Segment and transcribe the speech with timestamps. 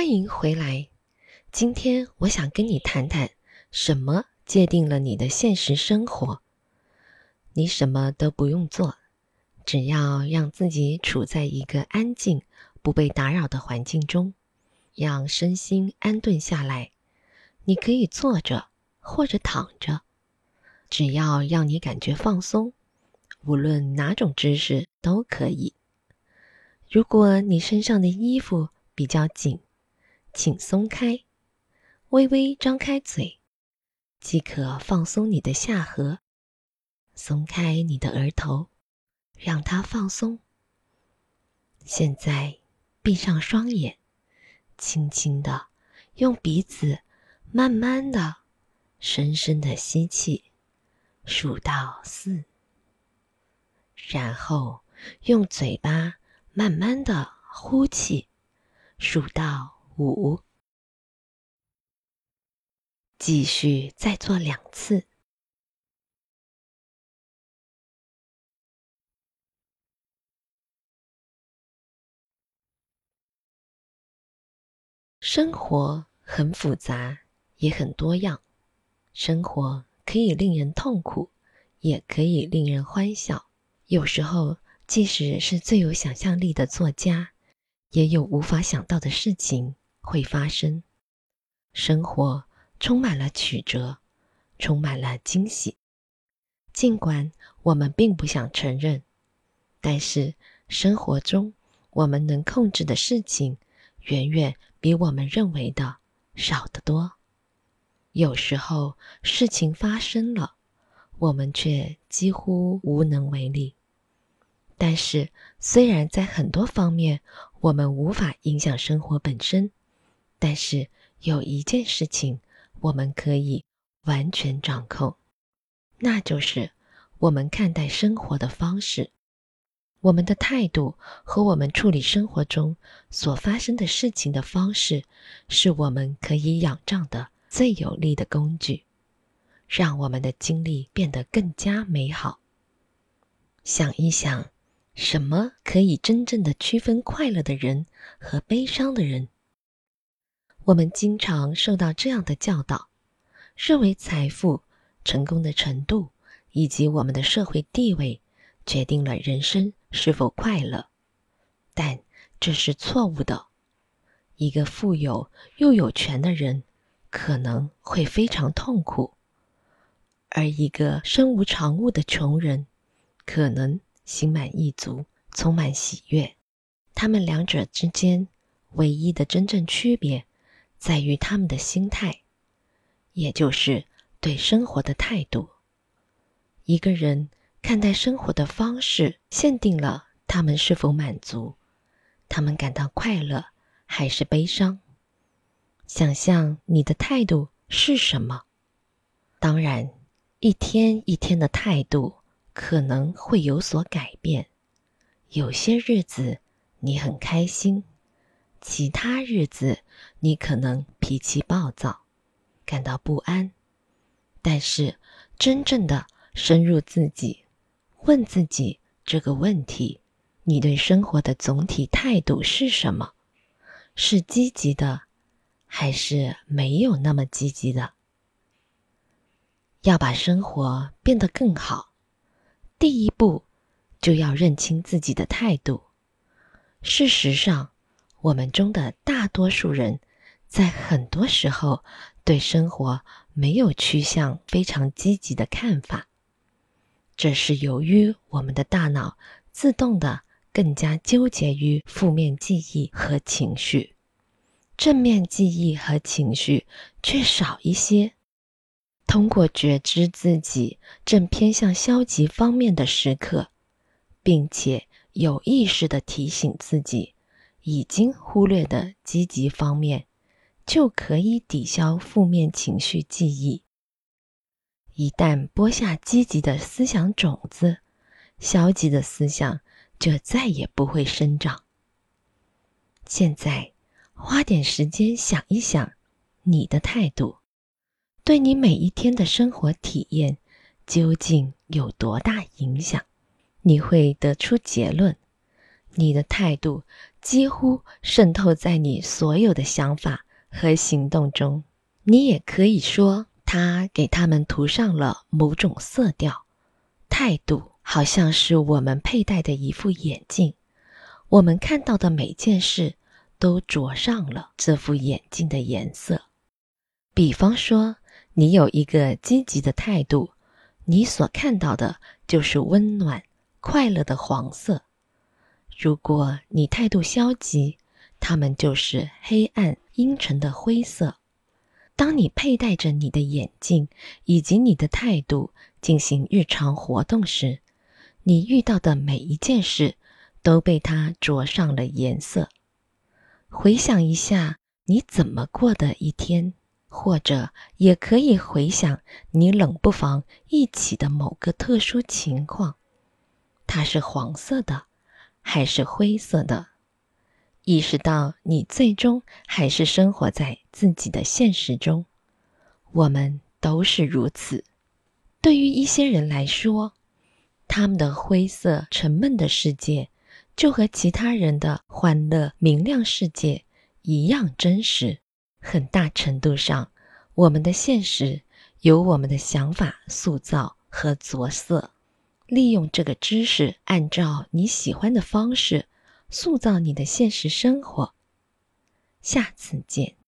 [0.00, 0.88] 欢迎回来。
[1.52, 3.32] 今天我想跟你谈谈，
[3.70, 6.40] 什么界定了你的现实生活。
[7.52, 8.96] 你什么都不用做，
[9.66, 12.40] 只要让自己处在一个安静、
[12.80, 14.32] 不被打扰的环境中，
[14.94, 16.92] 让身心安顿下来。
[17.64, 18.68] 你可以坐着
[19.00, 20.00] 或者躺着，
[20.88, 22.72] 只要让你感觉放松，
[23.44, 25.74] 无论哪种姿势都可以。
[26.88, 29.60] 如果你身上的衣服比较紧，
[30.32, 31.24] 请松开，
[32.10, 33.40] 微微张开嘴，
[34.20, 36.18] 即可放松你的下颌，
[37.14, 38.70] 松开你的额头，
[39.36, 40.38] 让它放松。
[41.84, 42.58] 现在
[43.02, 43.98] 闭上双眼，
[44.78, 45.66] 轻轻的
[46.14, 47.00] 用鼻子
[47.50, 48.36] 慢慢的、
[48.98, 50.52] 深深的吸气，
[51.24, 52.44] 数到四，
[54.08, 54.82] 然后
[55.22, 56.14] 用嘴巴
[56.52, 58.28] 慢慢的呼气，
[58.96, 59.79] 数到。
[60.06, 60.40] 五，
[63.18, 65.04] 继续再做两次。
[75.20, 77.20] 生活很复杂，
[77.56, 78.42] 也很多样。
[79.12, 81.30] 生活可以令人痛苦，
[81.80, 83.50] 也可以令人欢笑。
[83.86, 87.32] 有时候，即使是最有想象力的作家，
[87.90, 89.76] 也有无法想到的事情。
[90.00, 90.82] 会发生，
[91.72, 92.44] 生活
[92.80, 93.98] 充满了曲折，
[94.58, 95.76] 充满了惊喜。
[96.72, 97.30] 尽管
[97.62, 99.02] 我们并不想承认，
[99.80, 100.34] 但是
[100.68, 101.52] 生活中
[101.90, 103.58] 我们能控制的事情，
[104.04, 105.96] 远远比我们认为的
[106.34, 107.12] 少得多。
[108.12, 110.54] 有时候事情发生了，
[111.18, 113.74] 我们却几乎无能为力。
[114.76, 117.20] 但是，虽然在很多方面
[117.60, 119.70] 我们无法影响生活本身。
[120.40, 120.88] 但是
[121.20, 122.40] 有一件事情
[122.80, 123.64] 我们可以
[124.04, 125.14] 完全掌控，
[125.98, 126.72] 那就是
[127.18, 129.10] 我们看待生活的方式，
[130.00, 132.76] 我们的态度和我们处理生活中
[133.10, 135.04] 所发生的事情的方式，
[135.48, 138.84] 是我们可以仰仗的最有力的工具，
[139.68, 142.40] 让我们的经历变得更加美好。
[143.62, 144.48] 想一想，
[144.94, 147.84] 什么可以真正的区分快乐的人
[148.18, 149.28] 和悲伤的人？
[150.64, 152.88] 我们经常受到这样的教导，
[153.56, 154.62] 认为财富、
[155.04, 156.10] 成功的程度
[156.52, 158.20] 以及我们的社会地位
[158.66, 160.88] 决定了人生是否快乐，
[161.72, 162.00] 但
[162.38, 163.46] 这是错误的。
[164.36, 166.62] 一个富有又有权的人
[167.08, 169.14] 可能会非常痛苦，
[170.28, 172.66] 而一个身无长物的穷人
[173.24, 176.36] 可能心满意足、充满喜悦。
[176.94, 178.28] 他们两者之间
[178.72, 180.26] 唯一的真正区别。
[180.80, 182.22] 在于他们的心态，
[183.12, 183.84] 也就是
[184.18, 185.50] 对生活的态度。
[186.64, 187.28] 一个人
[187.60, 191.54] 看待生活的方式，限定了他们是否满足，
[192.30, 193.44] 他们感到快乐
[193.84, 194.80] 还是悲伤。
[195.86, 198.44] 想象你的态度是什么？
[199.38, 199.90] 当然，
[200.38, 202.14] 一天一天的态度
[202.54, 204.46] 可能会有所改变。
[205.28, 206.38] 有些日子
[206.78, 207.84] 你很开心。
[208.60, 209.78] 其他日子，
[210.20, 212.02] 你可能脾气暴躁，
[212.64, 213.52] 感到不安。
[214.42, 214.98] 但是，
[215.38, 217.44] 真正的深入自己，
[218.04, 220.00] 问自己这个问题：
[220.44, 223.12] 你对生活的总体态度是什么？
[223.94, 225.02] 是积极的，
[225.66, 227.94] 还是没有那么积极的？
[229.82, 231.92] 要把生活变得更好，
[232.78, 233.44] 第一步
[234.00, 235.82] 就要认清自己的态度。
[236.82, 237.69] 事实上，
[238.22, 240.00] 我们中的大多数人，
[240.46, 241.82] 在很多时候
[242.24, 243.00] 对生活
[243.32, 246.06] 没有趋向非常积极的看法。
[247.16, 249.16] 这是由于我们的大脑
[249.52, 250.20] 自动的
[250.52, 253.94] 更加纠结于负面记忆和情绪，
[254.76, 256.66] 正面记忆和情绪
[257.02, 258.12] 却少一些。
[259.06, 263.48] 通过觉知自己正偏向消极方面的时刻，
[264.22, 267.14] 并且有意识的提醒自己。
[267.62, 270.06] 已经忽略的积极方面，
[270.66, 273.62] 就可以抵消负面情绪记忆。
[274.94, 277.78] 一旦播下积极的思想种子，
[278.38, 279.60] 消极的思想
[279.98, 281.64] 就再也不会生长。
[283.06, 283.72] 现在，
[284.12, 285.92] 花点时间想一想，
[286.42, 287.36] 你的态度
[288.24, 290.38] 对你每一天的生活体验
[290.86, 293.02] 究竟有多大影响？
[293.62, 295.16] 你会得出结论。
[295.94, 296.82] 你的态度
[297.20, 301.64] 几乎渗透在你所有的想法和行动中。
[302.04, 306.46] 你也可以说，它给他们涂上了某种色调。
[307.08, 310.54] 态度好像是我们佩戴的一副眼镜，
[311.28, 312.94] 我们看到的每件事
[313.38, 316.22] 都着上了这副眼镜的颜色。
[317.12, 317.96] 比方说，
[318.32, 320.30] 你有一个积极的态度，
[320.84, 321.96] 你所看到的
[322.26, 323.22] 就是温暖、
[323.60, 324.78] 快乐的黄色；
[325.82, 327.78] 如果你态度消极，
[328.20, 331.16] 它们就是黑暗、阴沉的灰色。
[331.96, 333.88] 当你佩戴着你的眼镜
[334.24, 337.60] 以及你的态度进行日常活动时，
[338.24, 339.94] 你遇到的每一件事
[340.42, 342.50] 都被它着上了颜色。
[343.48, 346.52] 回想一下你怎么过的一天，
[346.90, 349.00] 或者也可以回想
[349.30, 352.74] 你冷不防一起的某个特殊情况，
[353.66, 354.82] 它是黄色的，
[355.40, 356.68] 还是灰色的？
[357.64, 362.06] 意识到你最终还是生活在自己的现实中，
[362.92, 364.64] 我们都是如此。
[365.40, 366.94] 对于一些人来说，
[367.68, 370.08] 他们的灰色沉闷的世界
[370.56, 373.64] 就和其他人的欢乐明亮世界
[374.02, 375.18] 一样真实。
[375.60, 376.90] 很大程度上，
[377.34, 378.42] 我们的现实
[378.80, 381.92] 由我们的想法塑造和着色。
[382.50, 385.86] 利用这个知识，按照你喜欢的方式。
[386.32, 388.14] 塑造你的现实生活。
[389.20, 390.19] 下次见。